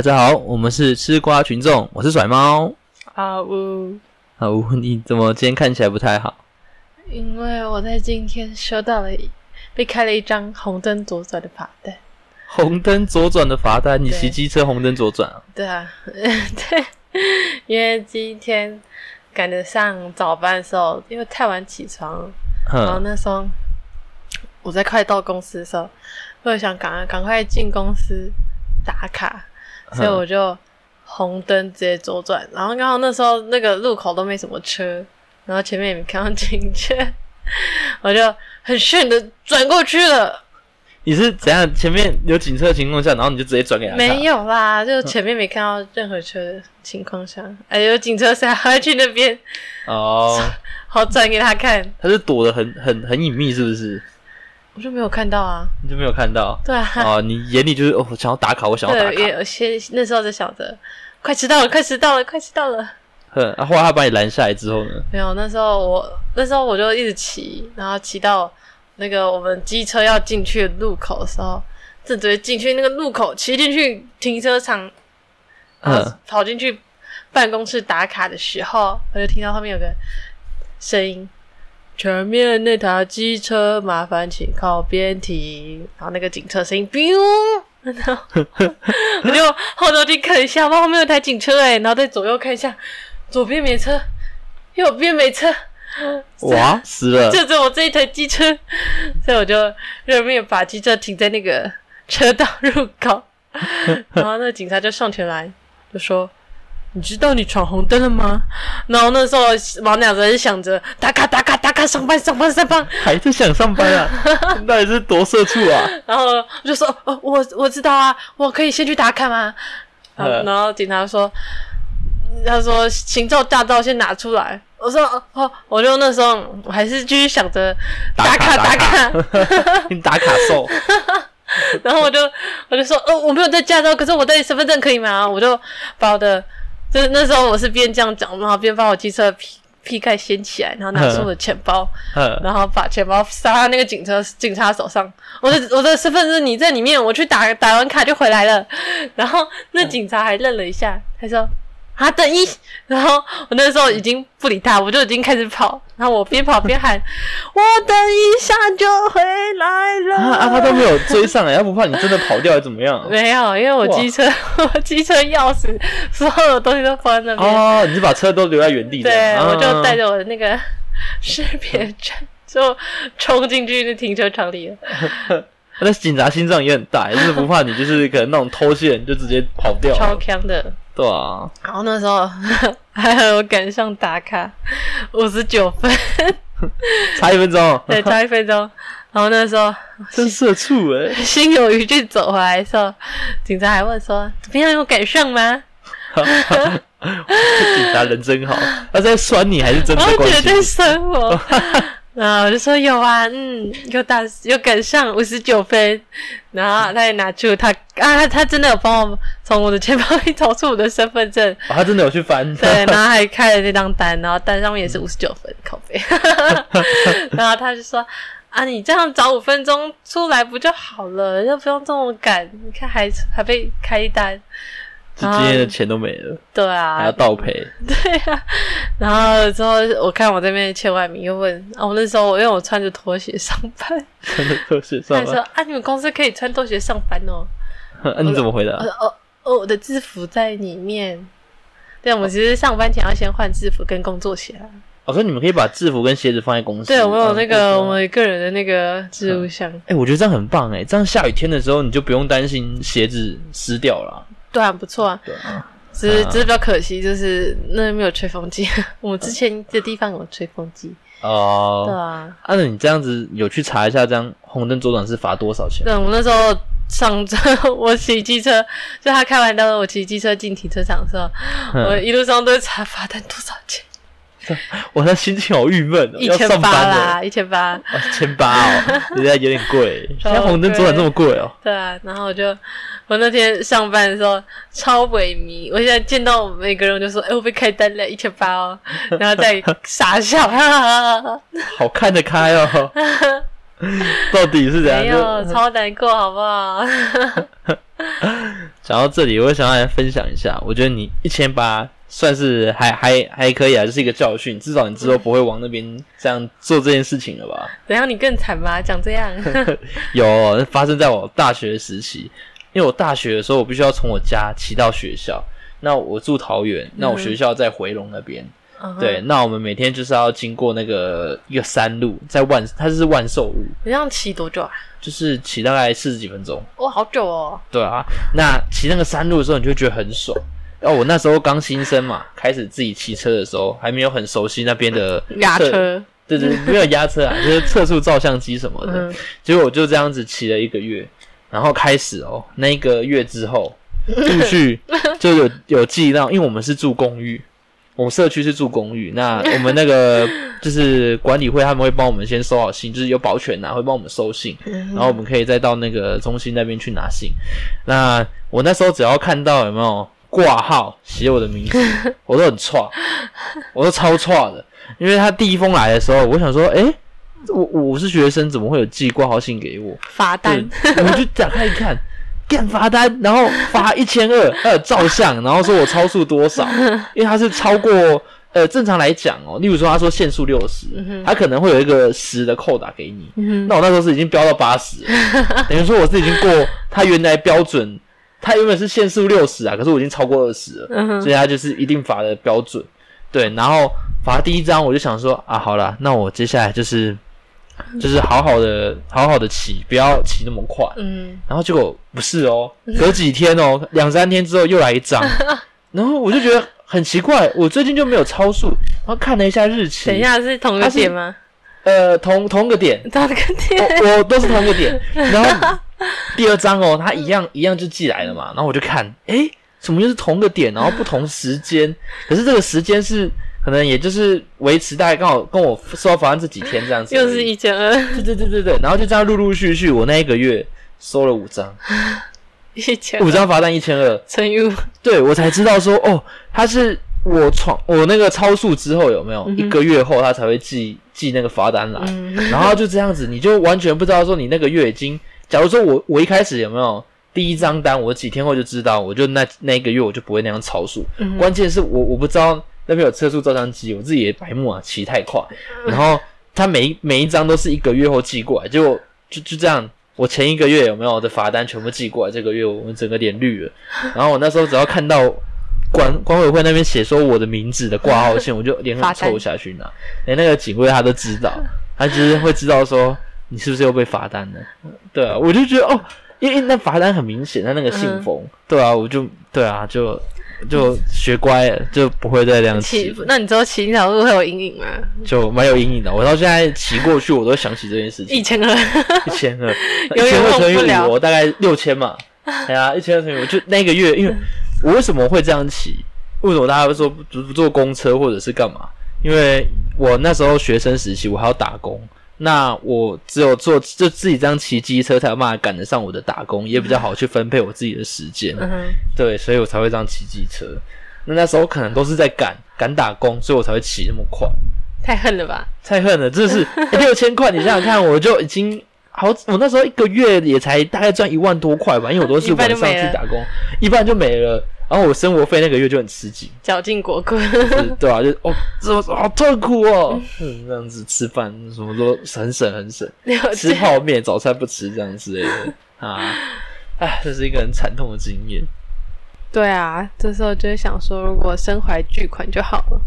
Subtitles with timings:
[0.00, 2.72] 大家好，我们是吃瓜群众，我是甩猫。
[3.12, 3.98] 啊呜！
[4.38, 6.34] 啊呜，你怎么今天看起来不太好？
[7.10, 9.10] 因为我在今天收到了
[9.74, 11.94] 被开了一张红灯左转的罚单。
[12.48, 15.42] 红灯左转的罚单，你骑机车红灯左转啊？
[15.54, 16.86] 对啊， 对，
[17.66, 18.80] 因为今天
[19.34, 22.26] 赶得上早班的时候，因为太晚起床，
[22.72, 23.46] 然后，那时候
[24.62, 25.86] 我在快到公司的时候，
[26.44, 28.32] 我就想赶快赶快进公司
[28.82, 29.44] 打卡，
[29.92, 30.56] 所以我就
[31.04, 35.04] 红灯直接左转，然后刚好那时候那个路口都没什么车，
[35.46, 36.94] 然后前面也没看到警车，
[38.02, 40.44] 我就很炫的转过去了。
[41.04, 41.74] 你是怎样？
[41.74, 43.96] 前面有警车的情况下，然后你就直接转给他？
[43.96, 44.22] 没。
[44.24, 49.36] 有啦，就前面没看到任何车的情况下，哎，有警车谁还会去那边？
[49.86, 50.38] 哦，
[50.86, 54.00] 好转给他看，他是躲得很很很隐秘，是不是？
[54.80, 55.68] 我就没有看到啊。
[55.82, 56.58] 你就没有看到？
[56.64, 59.20] 对啊，哦，你眼里就是哦，我想要打卡，我想要打对，卡。
[59.20, 60.74] 也先那时候在想着，
[61.20, 62.90] 快迟到了，快迟到了，快迟到了。
[63.28, 64.90] 哼，啊，后来他把你拦下来之后呢？
[65.12, 68.50] 没有，那时候我那时候我就一直骑，然后骑到
[68.96, 71.62] 那个我们机车要进去的路口的时候，
[72.02, 74.90] 正准备进去那个路口，骑进去停车场，
[75.82, 76.80] 然后嗯跑进去
[77.34, 79.94] 办公室打卡的时候，我就听到后面有个
[80.80, 81.28] 声音。
[82.00, 85.86] 前面那台机车，麻烦请靠边停。
[85.98, 87.14] 然后那个警车声音，biu，
[87.82, 88.16] 然后
[89.22, 92.74] 我就后头去看一下，哇，后面有台警车哎，然后再左右看一下，
[93.28, 94.00] 左边没车，
[94.76, 95.54] 右边没车，
[96.40, 97.30] 哇， 死了！
[97.30, 98.46] 就只有我这一台机车，
[99.22, 99.70] 所以我就
[100.06, 101.70] 认命把机车停在那个
[102.08, 103.22] 车道入口，
[104.14, 105.52] 然后那个警察就上前来
[105.92, 106.30] 就说
[106.92, 108.40] ：“你知道你闯红灯了吗？”
[108.88, 109.42] 然后那时候
[109.82, 114.08] 老鸟子是想着打卡打卡打卡上班上班上班，还在想上班啊？
[114.60, 115.88] 你到底是多社畜啊？
[116.06, 119.54] 然后我就说：“哦，我我知道啊，我可以先去打卡吗？”
[120.16, 121.30] 然后嗯然后警察说
[122.46, 127.74] ：“他说行照驾照先拿出来。”我说：“哦哦，我就那时候我还是继续想着
[128.16, 129.10] 打卡打卡。
[129.90, 130.66] 你打卡兽。
[131.82, 132.18] 然后我就
[132.68, 135.26] 我就说，哦，我没有带驾照，可是我带身份证可以吗？
[135.28, 135.58] 我就
[135.98, 136.42] 把我的，
[136.92, 141.88] 就是那时候我是边这样讲，然后边把我机车的皮皮盖掀起来，然后拿出我的钱包，
[142.42, 145.10] 然后把钱包塞到那个警车警察手上。
[145.40, 148.66] 我的 我的身份证你在里面，我去打打完卡就回来了。
[149.14, 151.48] 然后那警察还愣了一下，他说。
[152.00, 152.48] 啊，等一，
[152.86, 153.16] 然后
[153.48, 156.98] 我那时候已经不理他，我就已经开始跑，然后我边跑边喊
[157.52, 159.20] ：“我等一下就回
[159.58, 163.06] 来了。”啊啊，他都没有追上来，他不怕你真的跑掉还是怎么样？
[163.10, 164.24] 没有，因为我机车，
[164.56, 165.78] 我机车钥匙，
[166.10, 167.54] 所有的东西都放在那边。
[167.54, 169.02] 哦，你是把车都留在原地？
[169.02, 170.58] 对，啊我就带着我的那个
[171.20, 172.16] 识别证，
[172.46, 172.74] 就
[173.18, 174.76] 冲进去那停车场里了。
[175.82, 180.72] 那警察心脏也很大，就是不怕你，就是可能那种偷窃你就直接跑掉超了，强的。
[181.00, 182.30] 对啊，然后那时候
[182.92, 184.50] 还好我赶上打卡，
[185.12, 185.90] 五十九分，
[187.18, 188.70] 差一分钟， 对，差一分钟。
[189.12, 189.74] 然后那时候
[190.10, 191.12] 真社畜哎！
[191.24, 192.92] 心有余悸走回来的时候，
[193.42, 195.62] 警察还问说：“怎么样，有赶上吗
[196.14, 198.54] 警察人真好，
[198.92, 200.60] 他在酸你还是？”真的我觉得在？
[200.62, 201.40] 酸我。
[202.20, 205.98] 然后我就说有啊，嗯，有打有赶上五十九分，
[206.52, 215.98] 然后他也拿出他啊，他他真的有帮我从我的钱包里找出我的身份证，哦他真的有去翻， 对，然后还开了那张单，然后单上面也是五十九分，靠背，
[217.32, 218.06] 然后他就说
[218.50, 224.38] 啊，你这样早五分钟出来不就好了，又不用这么赶，你看还还被开单，
[225.20, 227.52] 就今天的钱都没了，对啊还要啊，倒赔。
[227.86, 228.42] 对啊，
[228.98, 237.46] 然后之后我看我这边千万名又问啊，我那时候我因为我穿着拖鞋上班，真的特写他上了，说啊，你们公司可以穿拖鞋上班哦。
[238.02, 238.82] 那 你怎么回答我？
[238.82, 241.28] 说哦哦，我的制服在里面。
[242.02, 244.64] 对，我们其实上班前要先换制服跟工作鞋啊。
[245.04, 246.86] 我说你们可以把制服跟鞋子放在公司。
[246.86, 249.70] 对，我们有那个嗯我们个人的那个置物箱。
[249.86, 254.26] 哎、我觉得这样很棒哎，这样下雨天的时候你就不用担心鞋子湿掉了。
[254.52, 255.20] 对啊，不错啊。
[255.24, 258.68] 对啊，只是只是比较可惜，就是那没有吹风机。
[259.00, 260.94] 我们之前的地方有吹风机。
[261.22, 265.84] 哦、对啊，啊，那你这样子有去查一下，这样红灯左转是罚多少钱？
[265.84, 266.56] 对，我那时候
[266.88, 267.36] 上车，
[267.74, 268.64] 我骑机车，
[269.02, 271.24] 就他开完灯，我骑机车进停车场的时候，
[271.78, 273.84] 我嗯一路上都在查罚单多少钱，
[274.92, 277.76] 我那心情好郁闷哦，一千八啦，了，一千八。
[277.76, 280.08] 一千八哦， 人家有点贵。
[280.20, 282.56] 超现在红灯左转这么贵哦，对啊，然后我就
[283.06, 284.42] 我那天上班的时候
[284.72, 288.78] 超萎靡，我现在见到每个人我就说，哎、我被开单了，一千八哦，
[289.18, 291.40] 然后再傻笑，哈哈哈哈
[291.78, 292.90] 好看得开哦。
[294.30, 295.00] 到底是怎样？
[295.00, 296.84] 没有，超难过，好不好？
[298.82, 307.70] 讲到这里，我想要来分享一下，我觉得你一千八算是还还还可以啊，就是一个教训，至少你之后不会往那边这样做这件事情了吧？
[307.86, 308.06] 怎样？
[308.06, 308.82] 你更惨吗？
[308.82, 309.32] 讲这样，
[310.12, 312.30] 有发生在我大学时期，
[312.72, 315.42] 因为我大学的时候，我必须要从我家骑到学校。
[315.82, 318.44] 那我住桃园，那我学校在回龙那边。
[318.82, 324.70] 嗯对，，那我们每天就是要经过那个一个山路，在万它是万寿路，你这样骑多久啊？
[325.00, 326.62] 就是骑大概四十几分钟。
[326.78, 327.60] 哇，好久哦。
[327.70, 328.02] 对啊，
[328.34, 330.34] 那骑那个山路的时候，你就会觉得很爽。
[330.80, 339.08] 然后我那时候刚新生嘛，开始自己骑车的时候，还没有很熟悉那边的，压车，对对，没有压车啊， 就是测速照相机什么的。
[339.08, 341.06] 嗯，结果我就这样子骑了一个月，
[341.50, 343.76] 然后开始哦，那一个月之后，
[344.08, 344.80] 陆续
[345.18, 347.40] 就有有记到，因为我们是住公寓，
[347.94, 350.26] 我们社区是住公寓，那我们那个
[350.62, 357.30] 就是管理会他们会帮我们先收好信，就是有保全呐、会帮我们收信，然后我们可以再到那个中心那边去拿信。
[357.86, 361.78] 那我那时候只要看到有没有挂号写我的名字，
[362.24, 362.88] 我都很差，
[363.74, 364.64] 我都超差的，
[364.98, 366.84] 因为他第一封来的时候，我想说，诶，
[367.48, 369.96] 我我是学生，怎么会有寄挂号信给我？
[370.08, 371.96] 罚单，对，我就打开一看，
[372.48, 376.66] 干罚单，然后罚一千二，还有照相，然后说我超速多少，
[377.14, 377.90] 因为他是超过
[378.52, 380.86] 呃正常来讲哦，例如说他说限速六十、
[381.24, 385.04] 他可能会有一个十的扣打给你，嗯那我那时候是已经飙到八十，
[385.68, 387.98] 等于说我是已经过他原来标准，
[388.40, 392.82] 他原本是限速六十啊，可是我已经超过二十了，嗯，所以他就是一定罚的标准。
[393.32, 393.90] 对，然后
[394.24, 397.16] 罚第一张，我就想说啊，好了，那我接下来就是
[398.00, 400.84] 就是好好的好好的骑，不要骑那么快。
[400.96, 405.22] 嗯，然后结果不是哦，隔几天哦， 两三天之后又来一张，
[405.92, 408.66] 然后我就觉得很奇怪，我最近就没有超速，
[409.06, 411.36] 然后看了一下日期，等一，下是同一个点吗？
[411.84, 415.78] 呃，同同个点，同一个点，我我都是同个点，然后
[416.36, 421.94] 第二张哦，他一样一样就寄来了嘛，然后我就看，诶，怎么又是同个点，然后不同时间，
[422.28, 423.30] 可是这个时间是
[423.64, 430.66] 可能也就是维持大概刚好跟我收到罚单这几天这样子，又是一千二，对对对对对，然后就这样陆陆续续，我那一个月
[430.98, 431.74] 收了五张，
[432.74, 445.20] 一千五张罚单一千二，乘以五，对我才知道说哦，他是我闯我那个超速之后有没有、嗯一个月后他才会寄寄那个罚单来，嗯，然后就这样子，你就完全不知道说你那个月已经，
[445.50, 447.04] 假如说我我一开始有没有
[447.34, 451.04] 第一张单，我几天后就知道，我就那那一个月我就不会那样超速。
[451.18, 455.38] 嗯关键是我我不知道那边有测速照相机，我自己也白目啊，骑太快，
[455.86, 456.18] 然后
[456.54, 458.98] 他每一每一张都是一个月后寄过来，结果
[459.28, 459.90] 就就这样。
[460.16, 463.72] 我前一个月有没有的罚单全部寄过来，这个月我们整个脸绿了。
[464.14, 465.16] 然后我那时候只要看到
[465.90, 469.90] 管管委会那边写说我的名字的挂号信，我就连很臭下去拿。
[470.26, 471.50] 连那个警卫他都知道，
[471.96, 473.16] 他就是会知道说
[473.50, 474.60] 你是不是又被罚单了。
[475.12, 476.00] 对啊，我就觉得哦，
[476.38, 480.18] 因为那罚单很明显，他那个信封，对啊，我就对啊，就
[480.68, 484.86] 就学乖了，就不会再这样骑骑，，那你知道骑那条路会有阴影吗？
[485.24, 486.12] 就蛮有阴影的。
[486.12, 488.36] 我到现在骑过去，我都想起这件事情。
[488.36, 488.70] 一千二，
[489.26, 489.70] 一千二，
[490.16, 492.16] 一千二乘以五，我大概六千嘛。
[492.44, 494.34] 哎呀，一千二乘以五，就那个月，因为
[494.82, 495.96] 我为什么会这样骑？
[496.42, 498.88] 为什么大家会说不不坐公车或者是干嘛？
[499.22, 499.66] 因为
[499.98, 502.00] 我那时候学生时期，我还要打工。
[502.42, 508.56] 那我只有坐就自己这样骑机车，才有办法赶得上我的打工，也比较好去分配我自己的时间。
[508.58, 508.70] 嗯，
[509.14, 510.64] 对，所以我才会这样骑机车。
[511.26, 514.48] 那那时候可能都是在赶赶打工，所以我才会骑那么快。
[515.02, 515.66] 太恨了吧？
[515.84, 516.66] 太恨了，真的是
[516.98, 523.38] 六千块，你想想看，我就已经好，我那时候一个月也才大概赚一万多块吧，因为我都是晚上去打工，
[523.80, 533.08] 一半就没了，然后我生活费那个月就很吃紧，绞尽国棍，就是对啊，就哦，这么好痛苦哦， 嗯，这样子吃饭什么都很省很省，
[533.54, 533.72] 吃。
[533.74, 536.34] 泡面早餐不吃这样之类的啊，
[536.98, 538.64] 哎，这是一个很惨痛的经验。
[539.52, 543.00] 对啊，这时候就会想说，如果身怀巨款就好了。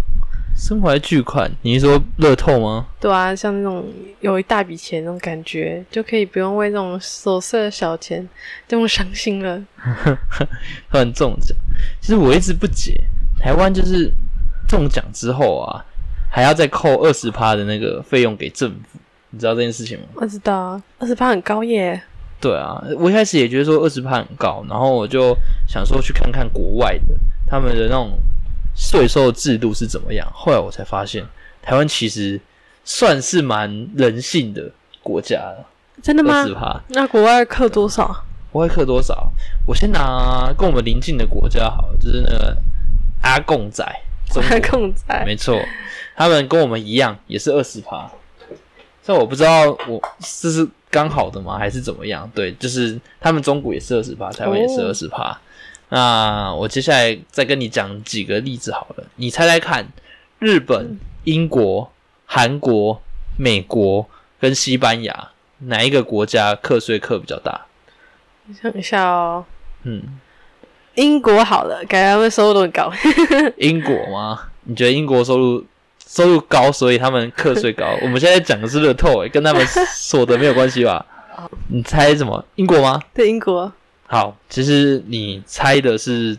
[0.55, 2.85] 身怀巨款，你是说乐透吗？
[2.99, 3.85] 对啊，像那种
[4.19, 8.29] 有一大笔钱那种感觉，就可以不用为这种琐碎的小钱
[8.67, 9.59] 这么伤心了。
[10.91, 11.57] 突然中奖，
[12.01, 12.93] 其实我一直不解，
[13.39, 14.11] 台湾就是
[14.67, 15.83] 中奖之后啊，
[16.31, 18.99] 还要再扣二十趴的那个费用给政府，
[19.29, 20.05] 你知道这件事情吗？
[20.15, 22.01] 我知道啊，二十趴很高耶。
[22.41, 25.33] 对啊，我一开始也觉得说二十趴很高，然后我就
[25.67, 27.15] 想说去看看国外的
[27.47, 28.17] 他们的那种
[28.75, 30.29] 税收制度是怎么样。
[30.33, 31.25] 后来我才发现，
[31.61, 32.37] 台湾其实
[32.83, 34.69] 算是蛮人性的
[35.01, 35.65] 国家了，
[36.01, 36.53] 真的吗二十？
[36.53, 36.81] 趴。
[36.89, 38.25] 那国外扣多少？
[38.53, 39.29] 我会克多少？
[39.65, 42.55] 我先拿跟我们邻近的国家好，就是那个
[43.23, 43.83] 阿贡仔，
[44.31, 45.59] 中国控仔没错，
[46.15, 48.09] 他们跟我们一样，也是二十趴。
[49.05, 52.29] 但我不知道我这是刚好的吗，还是怎么样？
[52.33, 55.37] 对，就是他们中国也是二十趴，台湾也是哦二十趴。
[55.89, 59.87] 那我接下来再跟你讲几个例子好了，你猜猜看，
[60.39, 61.91] 日本、英国、
[62.25, 63.01] 韩国、
[63.35, 64.07] 美国
[64.39, 65.29] 跟西班牙
[65.59, 67.65] 哪一个国家课税课比较大？
[68.61, 69.45] 想一下哦，
[69.83, 70.01] 嗯，
[70.95, 72.91] 英国好了，感觉他们收入都很高。
[73.57, 74.47] 英国吗？
[74.63, 75.65] 你觉得英国收入
[76.05, 77.97] 收入高，所以他们课税高？
[78.03, 81.05] 我们现在讲的是乐透、欸，跟他们所得没有关系吧？
[81.69, 82.43] 你猜什么？
[82.55, 82.99] 英国吗？
[83.13, 83.71] 对，英国。
[84.07, 86.37] 好，其实你猜的是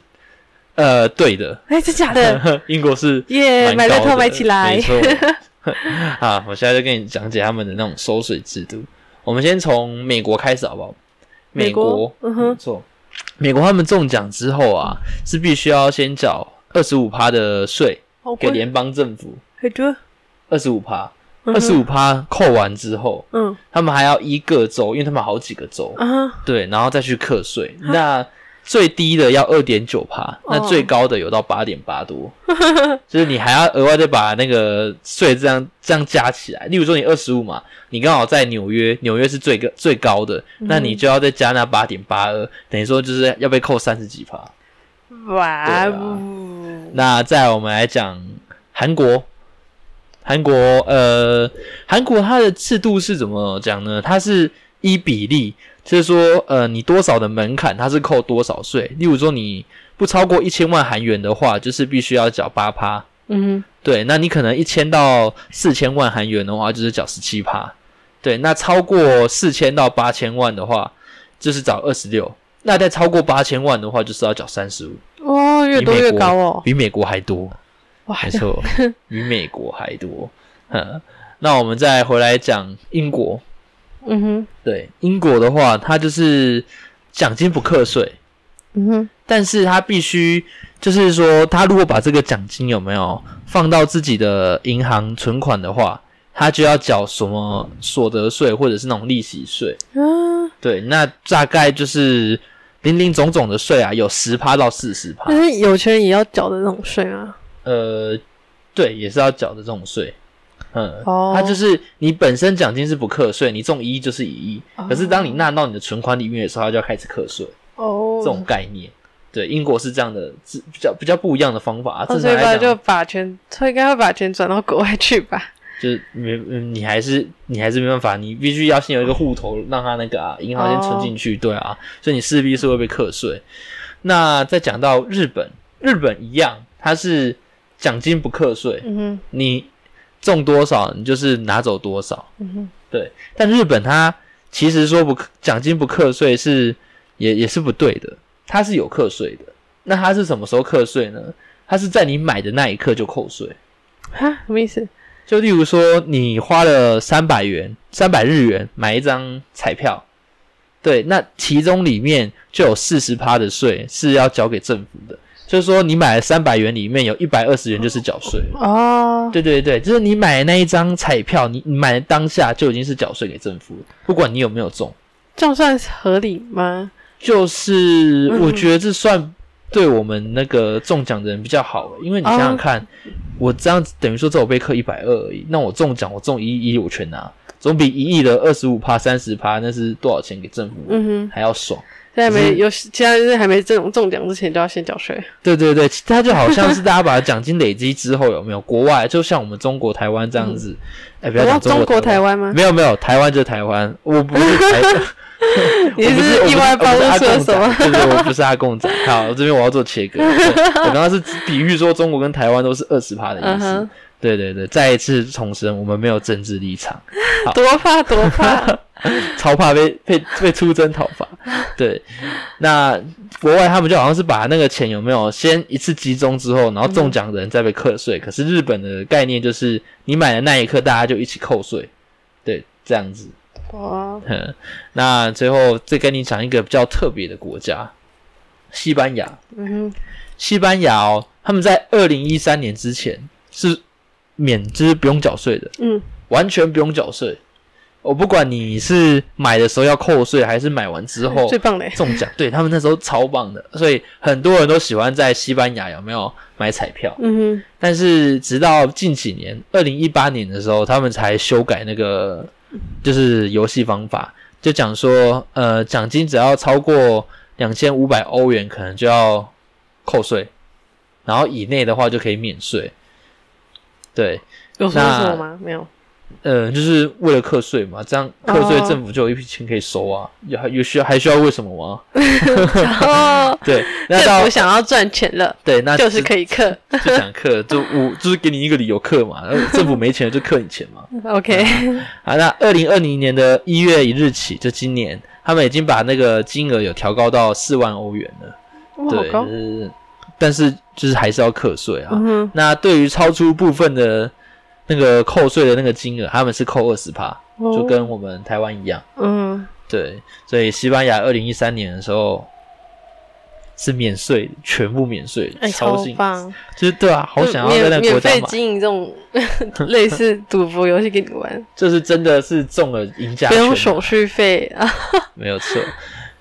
[0.76, 2.60] 呃对的，哎，真假的？
[2.68, 4.80] 英国是耶，买乐透买起来没。
[4.80, 5.00] 错。
[6.20, 8.82] 好，我现在就跟你讲解他们的那种收税制度。
[9.24, 10.94] 我们先从美国开始好不好？
[11.54, 12.14] 美国？
[12.20, 12.48] 嗯哼。
[12.50, 12.82] 没错。
[13.38, 18.00] 美国他们中奖之后啊，是必须要先缴二十五趴的税
[18.38, 19.96] 给联邦政府，很多。
[20.50, 21.10] 二十五趴，
[21.44, 23.56] 二十五趴扣完之后，嗯。
[23.72, 26.06] 他们还要依各州，因为他们好几个州，啊，
[26.44, 27.76] 对，然后再去课税。
[27.80, 28.24] 那
[28.64, 32.32] 最低的要二点九趴，那哦最高的有到八点八多，
[33.06, 36.64] 就是你还要额外再把那个税这样这样加起来。
[36.66, 44.42] 例如说你二十五嘛，你刚好在纽约，纽约是最高最高的，那你就要再加那八点八二，等于说就是要被扣三十几趴。
[45.26, 46.18] 哇哦，
[46.94, 48.20] 那再来我们来讲
[48.72, 49.22] 韩国，
[50.22, 50.54] 韩国
[50.86, 51.48] 呃，
[51.86, 54.00] 韩国它的制度是怎么讲呢？
[54.02, 55.54] 它是一比例，
[55.84, 58.90] 就是说呃，你多少的门槛，它是扣多少税。
[58.98, 59.64] 例如说你
[59.96, 63.04] 不超过一千万韩元的话，就是必须要缴八趴。
[63.28, 67.72] 嗯对，那你可能一千到四千万韩元的话，就是缴十七趴。
[68.22, 70.90] 对，那超过四千到八千万的话，
[71.38, 72.34] 就是缴二十六。
[72.62, 76.62] 那再超过八千万的话，就是要缴三十五，哦，越多越高哦。
[76.64, 77.50] 比美国还多。
[78.06, 78.62] 哇，没错，
[79.06, 80.30] 比美国还多。
[80.70, 81.00] 嗯，
[81.40, 83.38] 那我们再回来讲英国。
[84.06, 86.64] 嗯哼，对英国的话，它就是
[87.12, 88.12] 奖金不课税，
[88.74, 90.44] 嗯哼，但是他必须
[90.80, 96.00] 就是说，他如果把这个奖金有没有放到自己的银行存款的话，
[96.34, 99.76] 他就要缴什么所得税或者是那种利息税。
[99.94, 102.38] 嗯，对，那大概就是
[102.82, 105.24] 零零总总的税啊，有十趴到四十趴。
[105.28, 107.34] 但是有钱人也要缴的这种税吗？
[107.62, 108.18] 呃，
[108.74, 110.12] 对，也是要缴的这种税。
[110.72, 117.46] 嗯，哦它就是你本身奖金是不课税，你中一亿就是一亿，哦可是当你纳到你的存款里面的时候，它就要开始课税，
[117.76, 118.90] 哦，这种概念。
[119.32, 122.06] 对，英国是这样的，是比较比较不一样的方法。
[122.06, 125.42] 所以吧，就把钱，他应该会把钱转到国外去吧？
[125.82, 133.42] 就是没嗯你还是你还是没办法，你必须要先有一个户头，让他那个啊银行先存进去，对啊，所以你势必是会被课税。
[134.02, 137.36] 那再讲到日本，日本一样，它是
[137.76, 139.64] 奖金不课税，嗯哼，你
[140.24, 142.26] 中多少，你就是拿走多少。
[142.38, 144.12] 嗯哼，对，但日本它
[144.50, 146.74] 其实说不奖金不课税是
[147.18, 148.16] 也也是不对的，
[148.46, 149.52] 它是有课税的。
[149.84, 151.20] 那它是什么时候课税呢？
[151.66, 153.48] 它是在你买的那一刻就扣税。
[154.10, 154.88] 哈，什么意思？
[155.26, 160.04] 就例如说，你花了三百元、三百日元买一张彩票，
[160.82, 165.18] 对，那其中里面就有四十趴的税是要交给政府的。
[165.54, 168.58] 就是说，你买了三百元，里面有一百二十元就是缴税了。
[168.58, 174.92] 哦，对对对，就是你买的那一张彩票，你你买的当下就已经是缴税给政府，不管你有没有中。
[175.36, 176.90] 这样算合理吗？
[177.20, 179.32] 就是嗯我觉得这算
[179.70, 182.84] 对我们那个中奖的人比较好，因为你想想看，
[183.38, 187.30] 我这样子等于说这我被扣一百二而已，那我中奖我中一亿我全拿，
[187.60, 191.80] 总比一亿的二十五趴三十趴那是多少钱给政府嗯哼，还要爽。
[191.80, 195.20] 现在没有，其他就是还没这种中奖之前就要先缴税。
[195.42, 200.76] 对对对， 它就好像是大家把奖金累积之后有没有国外，就像我们中国台湾这样子，
[201.20, 202.52] 哎、不要我要讲中国台台湾吗？
[202.54, 204.82] 没有没有，台湾就是台湾，我不是台，
[205.96, 207.74] 你是是意外暴露我不是阿出了什么？
[207.76, 208.90] 共仔对对，我不是阿共仔。
[209.06, 210.22] 好，这边我要做切割。
[210.22, 213.88] 我刚刚是比喻说中国跟台湾都是二十趴的意思。
[214.24, 216.98] 对对对，再一次重申，我们没有政治立场，
[217.54, 218.66] 多怕多怕！
[219.36, 221.28] 超怕 被被被出征讨伐。
[221.76, 222.00] 对，
[222.56, 222.98] 那
[223.42, 228.18] 国外他们就好像是把那个钱有没有先一次集中之后，然后中奖的人再被课税。
[228.18, 231.86] 可是日本的概念就是你买的那一刻，大家就一起扣税。
[232.42, 233.28] 对，这样子。
[233.72, 234.54] 哇，哼，
[234.94, 237.90] 那最后再跟你讲一个比较特别的国家，
[238.72, 239.30] 西班牙。
[239.54, 239.94] 嗯哼，
[240.38, 243.78] 西班牙哦，他们在二零一三年之前是
[244.36, 247.38] 免，就是不用缴税的，嗯，完全不用缴税。
[248.02, 251.90] 我不管你是买的时候要扣税，还是买完之后最棒嘞！
[251.96, 257.16] 中奖，对他们那时候超棒的，所以很多人都喜欢在西班牙有没有买彩票。
[257.18, 262.46] 嗯哼但是直到近几年，二零一八年的时候，他们才修改那个
[263.02, 267.26] 就是游戏方法，就讲说，呃，奖金只要超过
[267.56, 269.50] 两千五百欧元可能就要
[270.04, 270.46] 扣税，
[271.24, 272.92] 然后以内的话就可以免税。
[274.14, 274.40] 对，
[274.78, 275.58] 有说那什么吗？
[275.62, 275.86] 没有。
[276.42, 280.28] 呃，就是为了课税嘛，这样课税哦政府就有一笔钱可以收啊。
[280.48, 282.00] 有还有需要还需要为什么吗？
[283.06, 286.76] 哦， 对，那政到府想要赚钱了，对，那就是可以克。
[287.04, 291.04] 就想课，就我就是给你一个理由课嘛，呃政府没钱了就课你钱嘛。
[291.30, 291.64] OK，
[292.24, 299.08] 啊，那二零二零年的一月一日起，就今年，他们已经把那个金额有调高到四万欧元了。
[299.08, 299.50] 对，高就。
[299.50, 299.90] 是
[300.38, 302.10] 但是就是还是要课税啊。
[302.12, 304.30] 嗯，那对于超出部分的
[304.86, 309.02] 那个扣税的那个金额，他们是扣二十趴，就哦跟我们台湾一样。
[309.16, 312.46] 嗯，对，所以西班牙二零一三年的时候
[313.76, 316.52] 是免税，全部免税，哎，超棒！
[316.76, 319.12] 就是对啊，好想要在那免免费个国家买，经营这种
[319.88, 324.88] 类似赌博游戏给你玩，就是真的是中了赢家不用手续费啊。
[325.34, 325.82] 没有错。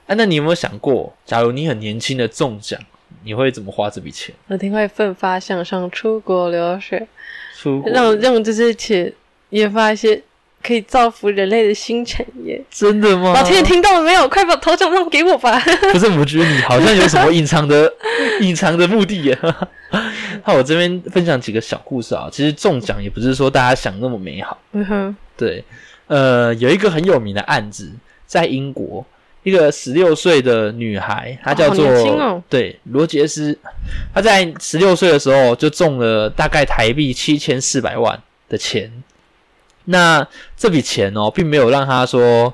[0.06, 2.78] 哎、那你有没有想过，假如你很年轻的中奖，
[3.24, 4.34] 你会怎么花这笔钱？
[4.48, 7.08] 我定会奋发向上，出国留学，
[7.58, 7.92] 出国？
[7.92, 9.12] 让让这些钱
[9.50, 10.22] 研发一些
[10.62, 12.62] 可以造福人类的新产业。
[12.70, 13.34] 真的吗？
[13.34, 14.28] 老天爷听到了没有？
[14.28, 15.60] 快把头奖让给我吧！
[15.92, 17.92] 不是，我觉得你好像有什么隐藏的
[18.42, 19.38] 隐藏的目的耶。
[20.46, 22.28] 那我这边分享几个小故事啊。
[22.32, 24.60] 其实中奖也不是说大家想那么美好。
[24.72, 25.64] 嗯哼，对，
[26.08, 27.92] 呃，有一个很有名的案子，
[28.26, 29.06] 在英国，
[29.44, 33.58] 一个十六岁的女孩，她叫做、对罗杰斯，
[34.14, 38.20] 她在十六岁的时候就中了大概台币七千四百万
[38.50, 38.92] 的钱。
[39.86, 42.54] 那这笔钱哦，并没有让她说，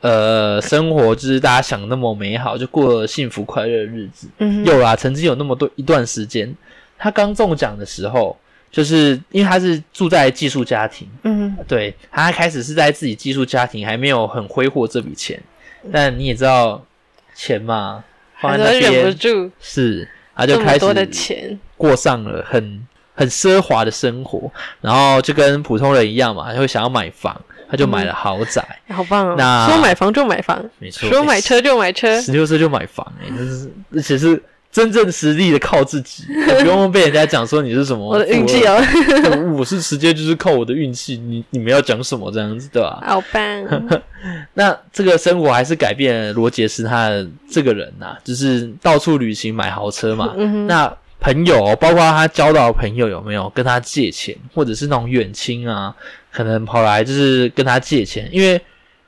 [0.00, 4.26] 呃，生活就是大家想的那么美好，就过了幸福快乐的日子。
[4.38, 6.54] 嗯，有啦，曾经有那么多一段时间，
[6.98, 8.34] 她刚中奖的时候，
[8.70, 11.06] 就是因为她是住在寄宿家庭。
[11.24, 15.38] 嗯，对他开始是在自己寄宿家庭，还没有很挥霍这笔钱，
[15.90, 16.84] 但你也知道
[17.34, 18.04] 钱嘛，
[18.40, 21.60] 放在那还是忍不住是，他就开这么多的始钱。
[21.76, 29.34] 过上了很很奢华的生活，然后就跟普通人一样嘛，他会想要买房，他就买了豪宅，好棒哦！
[29.36, 32.20] 那说买房就买房，没错，说买车就买车。
[32.20, 36.24] 十六岁就买房、欸，真是而且是真正实力的靠自己，
[36.60, 38.82] 不用被人家讲说你是什么我的运气哦，
[39.56, 42.98] 我是直接就是靠我的运气，你你们要讲什么这样子对吧？
[43.06, 44.02] 好棒！
[44.54, 50.32] 那这个生活还是改变了罗杰斯他的这个人呐、就是到处旅行买豪车嘛。
[50.38, 55.94] 嗯，那朋友，包括他交到的朋友，有没有跟他借钱，或者是那种远亲啊，
[56.32, 58.28] 可能跑来就是跟他借钱？
[58.32, 58.60] 因为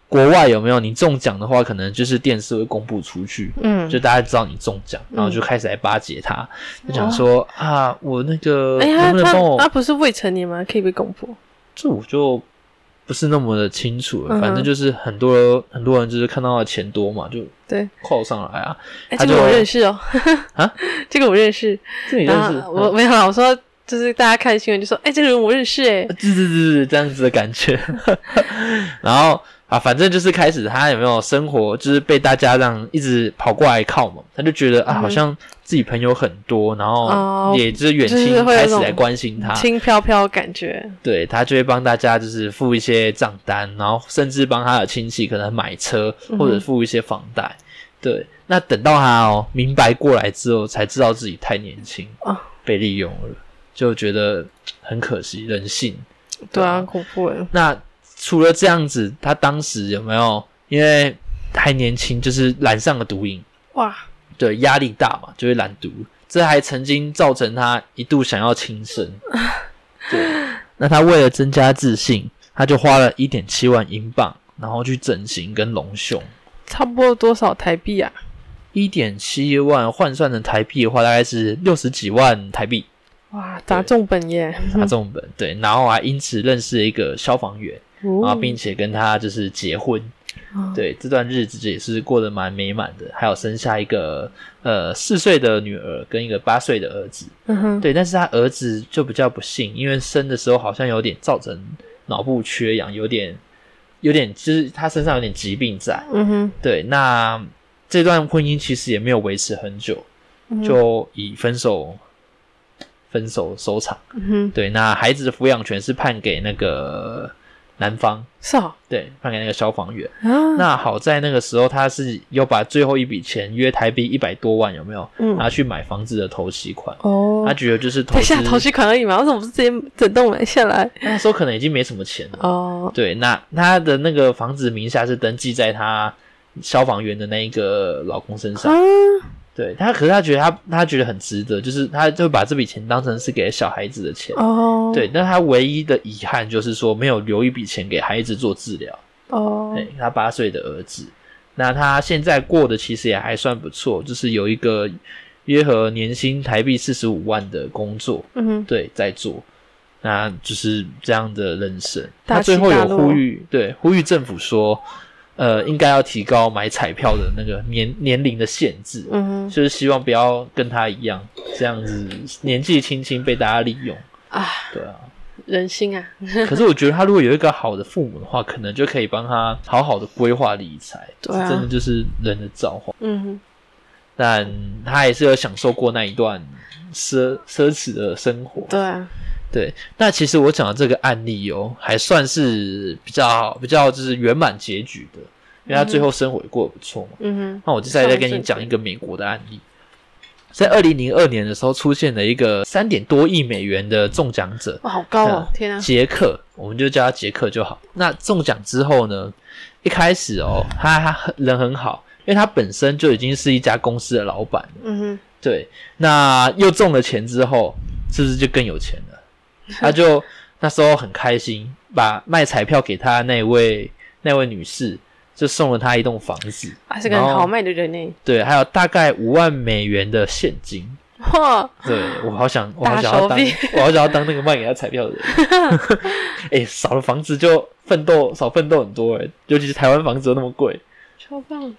[0.08, 6.48] 国外有没有你中奖的话，可能就是电视会公布出去，嗯，就大家知道你中奖，然后就开始来巴结他，
[6.86, 10.64] 就讲说啊，我那个哎，能他他不能帮我他不是未成年吗？
[10.70, 11.34] 可以被公布？
[11.74, 12.40] 这我就
[13.06, 18.76] 不是那么的清楚了，嗯反正就是很多很多人就是看到他钱多嘛，就对，扣上来啊。
[19.18, 19.98] 这个我认识哦。
[20.54, 20.72] 啊，
[21.10, 21.78] 这个我认识。
[22.08, 22.60] 这你认然识？
[22.60, 23.54] 后我没有啦，我说
[23.86, 27.78] 就是大家看新闻就说，哎，这个人我认识，哎，对对对对，这样子的感觉。
[29.02, 29.42] 然后
[29.74, 40.88] 啊，反正就是开始他有没有生活，就是被大家这样一直跑过来靠嘛，他就觉得啊，好像自己朋友很多，然哦后也就是远就是亲开始来关心他，轻飘飘感觉。
[41.02, 47.56] 对他就会帮大家就是付一些账单，然后甚至帮他的亲戚可能买车或者付一些房贷。
[48.00, 53.34] 对，那等到他哦明白过来之后，才知道自己太年轻哦被利用了，
[53.74, 54.46] 就觉得
[54.82, 55.96] 很可惜，人性。
[56.52, 57.36] 对啊，很恐怖哎。
[57.50, 57.76] 那
[58.24, 61.14] 除了这样子，他当时有没有因为
[61.52, 63.44] 还年轻，就是染上了毒瘾？
[63.74, 63.94] 哇，
[64.38, 65.90] 对，压力大嘛，就会染毒。
[66.26, 69.06] 这还曾经造成他一度想要轻生。
[70.10, 70.26] 对，
[70.78, 76.22] 那他为了增加自信，他就花了一点七万英镑，然后去整形跟隆胸。
[76.64, 78.10] 差不多多少台币啊？
[78.72, 82.86] 一点七万换算成台币的话，大概是六十几万台币，
[83.32, 84.58] 哇，砸中本耶！
[84.72, 90.00] 砸中本对，然后还因此认识了一个消防员，然后哦并且跟他就是结婚。
[90.52, 94.30] 哦对，这段日子也是过得蛮美满的，还有生下一个
[94.62, 97.26] 呃四岁的女儿跟一个八岁的儿子。
[97.46, 101.60] 嗯哼，对，但是他儿子就比较不幸，因为生的时候好像有点造成
[102.06, 103.36] 脑部缺氧，有点
[104.00, 106.02] 有点就是他身上有点疾病在。
[106.12, 107.44] 嗯哼，对，那
[107.88, 110.04] 这段婚姻其实也没有维持很久，
[110.64, 111.96] 就以分手
[113.10, 113.96] 分手收场。
[114.14, 117.30] 嗯哼，对，那孩子的抚养权是判给那个
[117.78, 120.08] 男方，是哦对，判给那个消防员。
[120.22, 126.96] 啊，那好在那个时候他是又把最后一笔钱约台币一百多万，有没有嗯拿去买房子的头期款？
[127.00, 130.88] 哦他，觉得就是投下，投期款而已嘛，为什么不是直接整栋买下来？
[131.02, 132.38] 那时候可能已经没什么钱了。
[132.40, 136.14] 哦，对，那他的那个房子名下是登记在他
[136.62, 138.72] 消防员的那一个老公身上。
[138.72, 138.78] 啊，
[139.54, 144.34] 对他，可是他觉得他他觉得很值得，就是他就把这笔钱当成是给小孩子的钱。
[144.36, 148.98] 哦，对，但他唯一的遗憾就是说没有留一笔钱给孩子做治疗。
[149.28, 151.06] 哦，对，他八岁的儿子，
[151.54, 154.90] 那他现在过得其实也还算不错，就是有一个
[155.44, 159.42] 约合年薪台币四十五万的工作，嗯哼，对，在做，
[160.02, 162.02] 那就是这样的人生。
[162.26, 164.78] 大他最后有呼吁，对，呼吁政府说，
[165.36, 171.26] 呃，应该要提高买彩票的那个年年龄的限制，嗯哼，就是希望不要跟他一样
[171.58, 172.08] 这样子
[172.42, 173.96] 年纪轻轻被大家利用。
[174.28, 174.94] 啊，对啊，
[175.46, 176.04] 人心啊，
[176.48, 181.08] 可是我觉得他如果有一个好的父母的话，可能就可以帮他好好的规划理财。
[181.20, 182.94] 对啊真的就是人的造化。
[183.00, 183.40] 嗯哼，
[184.16, 184.48] 但
[184.84, 186.40] 他也是有享受过那一段
[186.92, 188.66] 奢奢侈的生活。
[188.68, 189.06] 对啊，
[189.54, 195.20] 对，那其实我讲的这个案例哦，还算是比较比较就是圆满结局的，
[195.64, 197.10] 因为他最后生活也过得不错嘛。
[197.20, 199.60] 嗯哼，那我接下来再跟你讲一个美国的案例，
[200.50, 207.80] 在二零零二年的时候出现了一个三点多亿美元的中奖者，哇，好高哦，天啊，杰克，我们就叫他杰克就好。
[207.92, 209.32] 那中奖之后呢，
[209.84, 214.80] 一开始哦，他人很好，因为他本身就已经是一家公司的老板了。
[214.82, 217.72] 嗯哼，对，那又中了钱之后，
[218.12, 219.13] 是不是就更有钱了？
[219.80, 220.22] 他就
[220.60, 223.90] 那时候很开心，把卖彩票给他那位
[224.22, 224.98] 那位女士，
[225.34, 230.88] 就送了他一栋房子，啊，是个很豪迈的人呢，对，还有大概五万美元的现金。
[231.32, 233.38] 哇，对我好想，我好想要当，
[233.74, 235.80] 我好想要当那个卖给他彩票的人。
[236.52, 240.78] 哎、少了房子就奋斗，少奋斗很多哎、尤其是台湾房子又那么贵。
[241.18, 241.74] 超棒，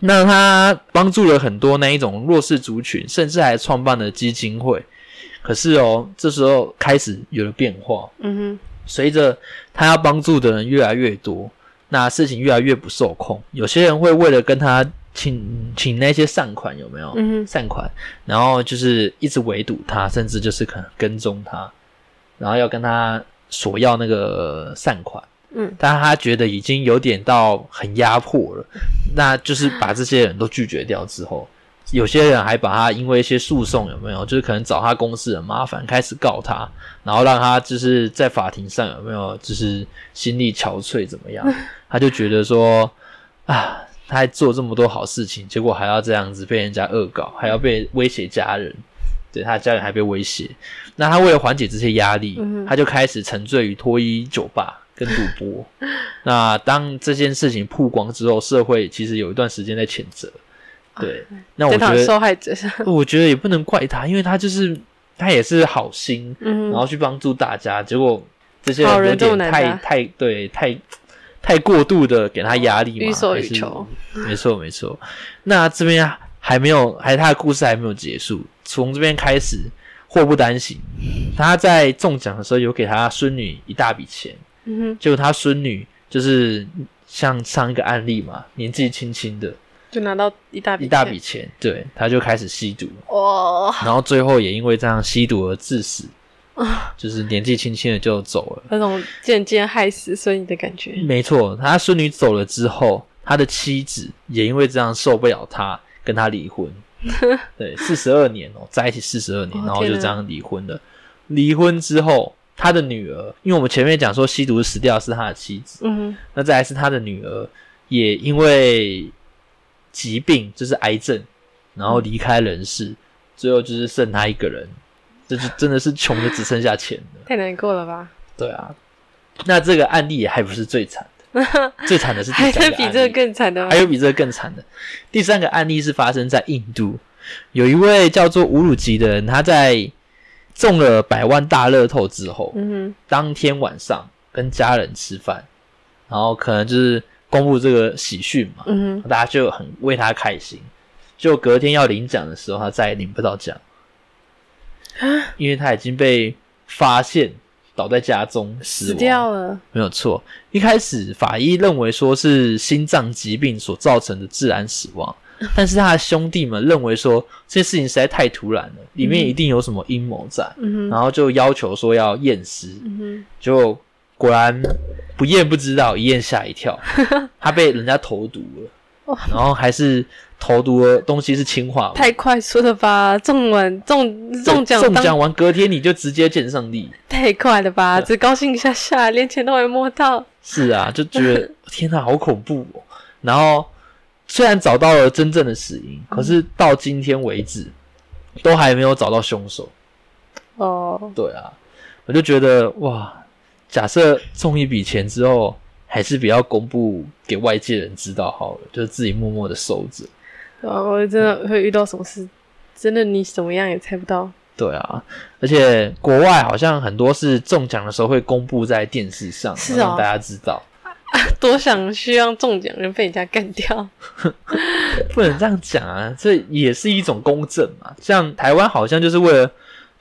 [0.00, 4.84] 那他帮助了很多那一种弱势族群，甚至还创办了基金会。
[5.42, 9.36] 可是哦，这时候开始有了变化，嗯哼随着
[9.72, 11.50] 他要帮助的人越来越多，
[11.88, 13.42] 那事情越来越不受控。
[13.52, 17.12] 有些人会为了跟他请请那些善款，有没有？
[17.16, 17.90] 嗯哼，善款，
[18.24, 21.70] 然后就是一直围堵他，甚至就是可能跟踪他，
[22.38, 25.22] 然后要跟他索要那个善款。
[25.52, 28.64] 嗯，但他觉得已经有点到很压迫了，
[29.16, 31.48] 那就是把这些人都拒绝掉之后，
[31.92, 36.68] 有些人还把他因为一些诉讼有没有，就是可能找他公司的麻烦，开始告他，
[37.02, 41.44] 然后让他就是在法庭上有没有就是心力憔悴怎么样？
[41.88, 42.88] 他就觉得说
[43.46, 48.72] 啊，他还做这么多好事情，结果还要这样子被人家恶搞，还要被威胁家人，
[49.32, 50.48] 对他家人还被威胁。
[50.94, 55.66] 那他为了缓解这些压力，他就开始沉醉于脱衣酒吧跟赌博。
[56.22, 60.30] 那当这件事情曝光之后，社会其实有一段时间在谴责。
[60.98, 61.24] 对，
[61.56, 62.52] 那我觉得，受害者，
[62.84, 64.76] 我觉得也不能怪他，因为他就是
[65.16, 68.22] 他也是好心，嗯，然后去帮助大家，结果
[68.62, 70.76] 这些人有点太当太对太
[71.40, 73.86] 太过度的给他压力嘛，予所还是欲求，
[74.26, 74.98] 没错没错。
[75.44, 79.58] 那这边还没有，还他的故事还没有结束，从这边开始
[80.08, 80.78] 祸不单行。
[81.36, 86.66] 他在中奖的时候有给他孙女一大笔钱，嗯哼，结果他孙女就是
[87.06, 89.54] 像上一个案例嘛，年纪轻轻的
[89.90, 91.12] 就拿到一大笔一大钱。
[91.12, 96.04] 笔钱，对，他就开始吸毒，哇，然后最后也因为这样吸毒而致死，
[96.96, 98.62] 就是年纪轻轻的就走了。
[98.70, 106.70] 那种渐渐害死孙女的感觉，没错，他孙女走了之后，他的妻子也因为这样受不了他，跟他离婚。
[107.56, 110.78] 对，四十二年哦，在一起四十二年，然后就这样离婚了。
[111.28, 117.48] 离婚之后，他的女儿，因为我们前面讲说吸毒死掉是他的妻子，嗯，那再来是他的女儿，
[117.88, 119.10] 也因为
[119.92, 121.22] 疾病，就是癌症，
[121.74, 122.94] 然后离开人世，
[123.36, 124.68] 最后就是剩他一个人，
[125.26, 127.20] 这就真的是穷的只剩下钱了。
[127.26, 128.08] 太难过了吧？
[128.36, 128.74] 对啊，
[129.46, 133.76] 那这个案例也还不是最惨的，最惨的是第三个 案例在比这个更惨的吗还？
[133.78, 134.64] 有比这个更惨的。
[135.12, 136.98] 第三个案例是发生在印度，
[137.52, 139.90] 有一位叫做乌鲁吉的人，他在
[140.54, 145.44] 中了百万大乐透之后，嗯当天晚上跟家人吃饭，
[146.08, 150.60] 然后可能就是公布这个喜讯嘛，，嗯，大家就很为他开心。
[151.16, 153.56] 就隔天要领奖的时候，他再也领不到奖，
[154.98, 156.34] 啊，因为他已经被
[156.66, 157.30] 发现
[157.74, 158.94] 倒在家中死。
[158.94, 160.22] 掉了，没有错。
[160.50, 165.14] 一开始法医认为说是心脏疾病所造成的自然死亡，
[165.54, 173.78] 但是他的兄弟们认为说这件事情实在太突然了，里面一定有什么阴谋在，嗯，然后就要求说要验尸，嗯，就
[174.20, 174.62] 果然
[175.16, 176.78] 不验不知道，一验吓一跳，
[177.40, 178.40] 他被人家投毒
[179.06, 180.04] 了，然后还是
[180.38, 181.94] 投毒的东西是氰化物。
[181.94, 183.16] 太快速了吧？
[183.16, 187.98] 中完中中奖中奖完隔天你就直接见上帝，太快了吧？
[187.98, 190.22] 只高兴一下下，连钱都没摸到。
[190.42, 192.82] 是啊，就觉得 天哪，好恐怖哦。
[193.22, 193.64] 然后
[194.26, 197.66] 虽然找到了真正的死因，可是到今天为止
[198.42, 199.66] 都还没有找到凶手。
[200.56, 201.50] 哦，对啊，
[202.04, 203.12] 我就觉得哇，
[203.70, 205.56] 假设中一笔钱之后，
[205.86, 210.04] 还是不要公布给外界人知道好了，就是自己默默的收着。
[210.60, 212.28] 然后我真的会遇到什么事，
[212.76, 214.30] 真的你怎么样也猜不到。
[214.56, 215.02] 对啊，
[215.40, 220.62] 而且国外好像很多是中奖的时候会公布在电视上，是哦让大家知道。
[221.40, 223.88] 多想希望中奖人被人家干掉。
[225.14, 227.94] 不能这样讲啊，这也是一种公正嘛。
[228.00, 229.50] 像台湾好像就是为了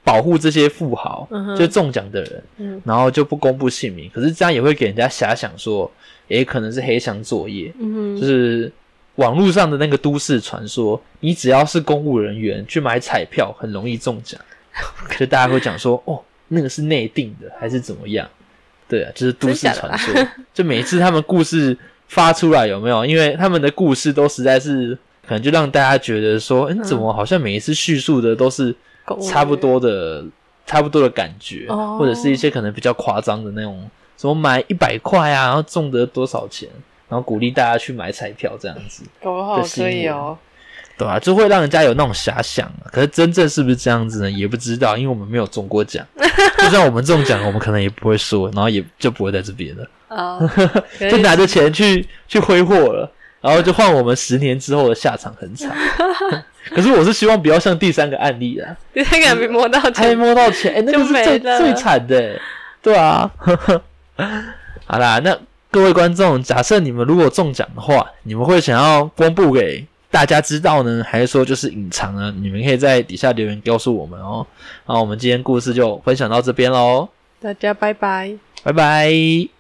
[0.04, 4.10] 保护这些富豪，嗯就中奖的人，嗯然后就不公布姓名。
[4.14, 5.92] 可是这样也会给人家遐想说，
[6.28, 8.72] 也，可能是黑箱作业，嗯，就是
[9.16, 14.40] 网络上的那个都市传说，你只要是公务人员去买彩票，很容易中奖。
[15.18, 18.28] 就大家会讲说，哦，那个是内定的，还是怎么样？
[18.88, 20.14] 对啊，就是都市传说。
[20.54, 23.06] 就每一次他们故事发出来，有没有？
[23.06, 28.74] 因为他们的故事都实在是，可能就让大家觉得说，嗯，怎么好像每一次叙述的都是
[29.22, 30.24] 差不多的，
[30.66, 36.68] 差不多的感觉，哦或者是一些可能比较夸张的那种，什么买一百块啊，然后中得多少钱，
[37.08, 39.04] 然后鼓励大家去买彩票这样子。
[39.22, 40.38] 搞不好可以哦。
[40.98, 42.84] 对啊，就会让人家有那种遐想啊。
[42.92, 44.30] 可是真正是不是这样子呢？
[44.30, 46.06] 也不知道，因为我们没有中过奖。
[46.60, 50.38] 就算我们中奖，我们可能也不会说，然后也就不会在这边了，啊，
[51.00, 53.10] 就拿着钱去去挥霍了，
[53.42, 55.76] 然后就换我们十年之后的下场很惨。
[56.72, 62.42] 可是我是希望不要像第三个案例啊，第三个还没摸到还没钱，摸到钱，哎、那个是最了最惨的欸，
[62.82, 63.32] 对啊。
[64.86, 65.36] 好啦，那
[65.72, 72.34] 各位观众，假设你们如果中奖的话，你们会想要公布给大家知道呢，还是说就是隐藏呢？
[72.40, 74.46] 你们可以在底下留言告诉我们哦。
[74.86, 77.08] 那我们今天故事就分享到这边喽，
[77.42, 78.36] 大家拜拜。
[78.64, 79.59] 拜拜。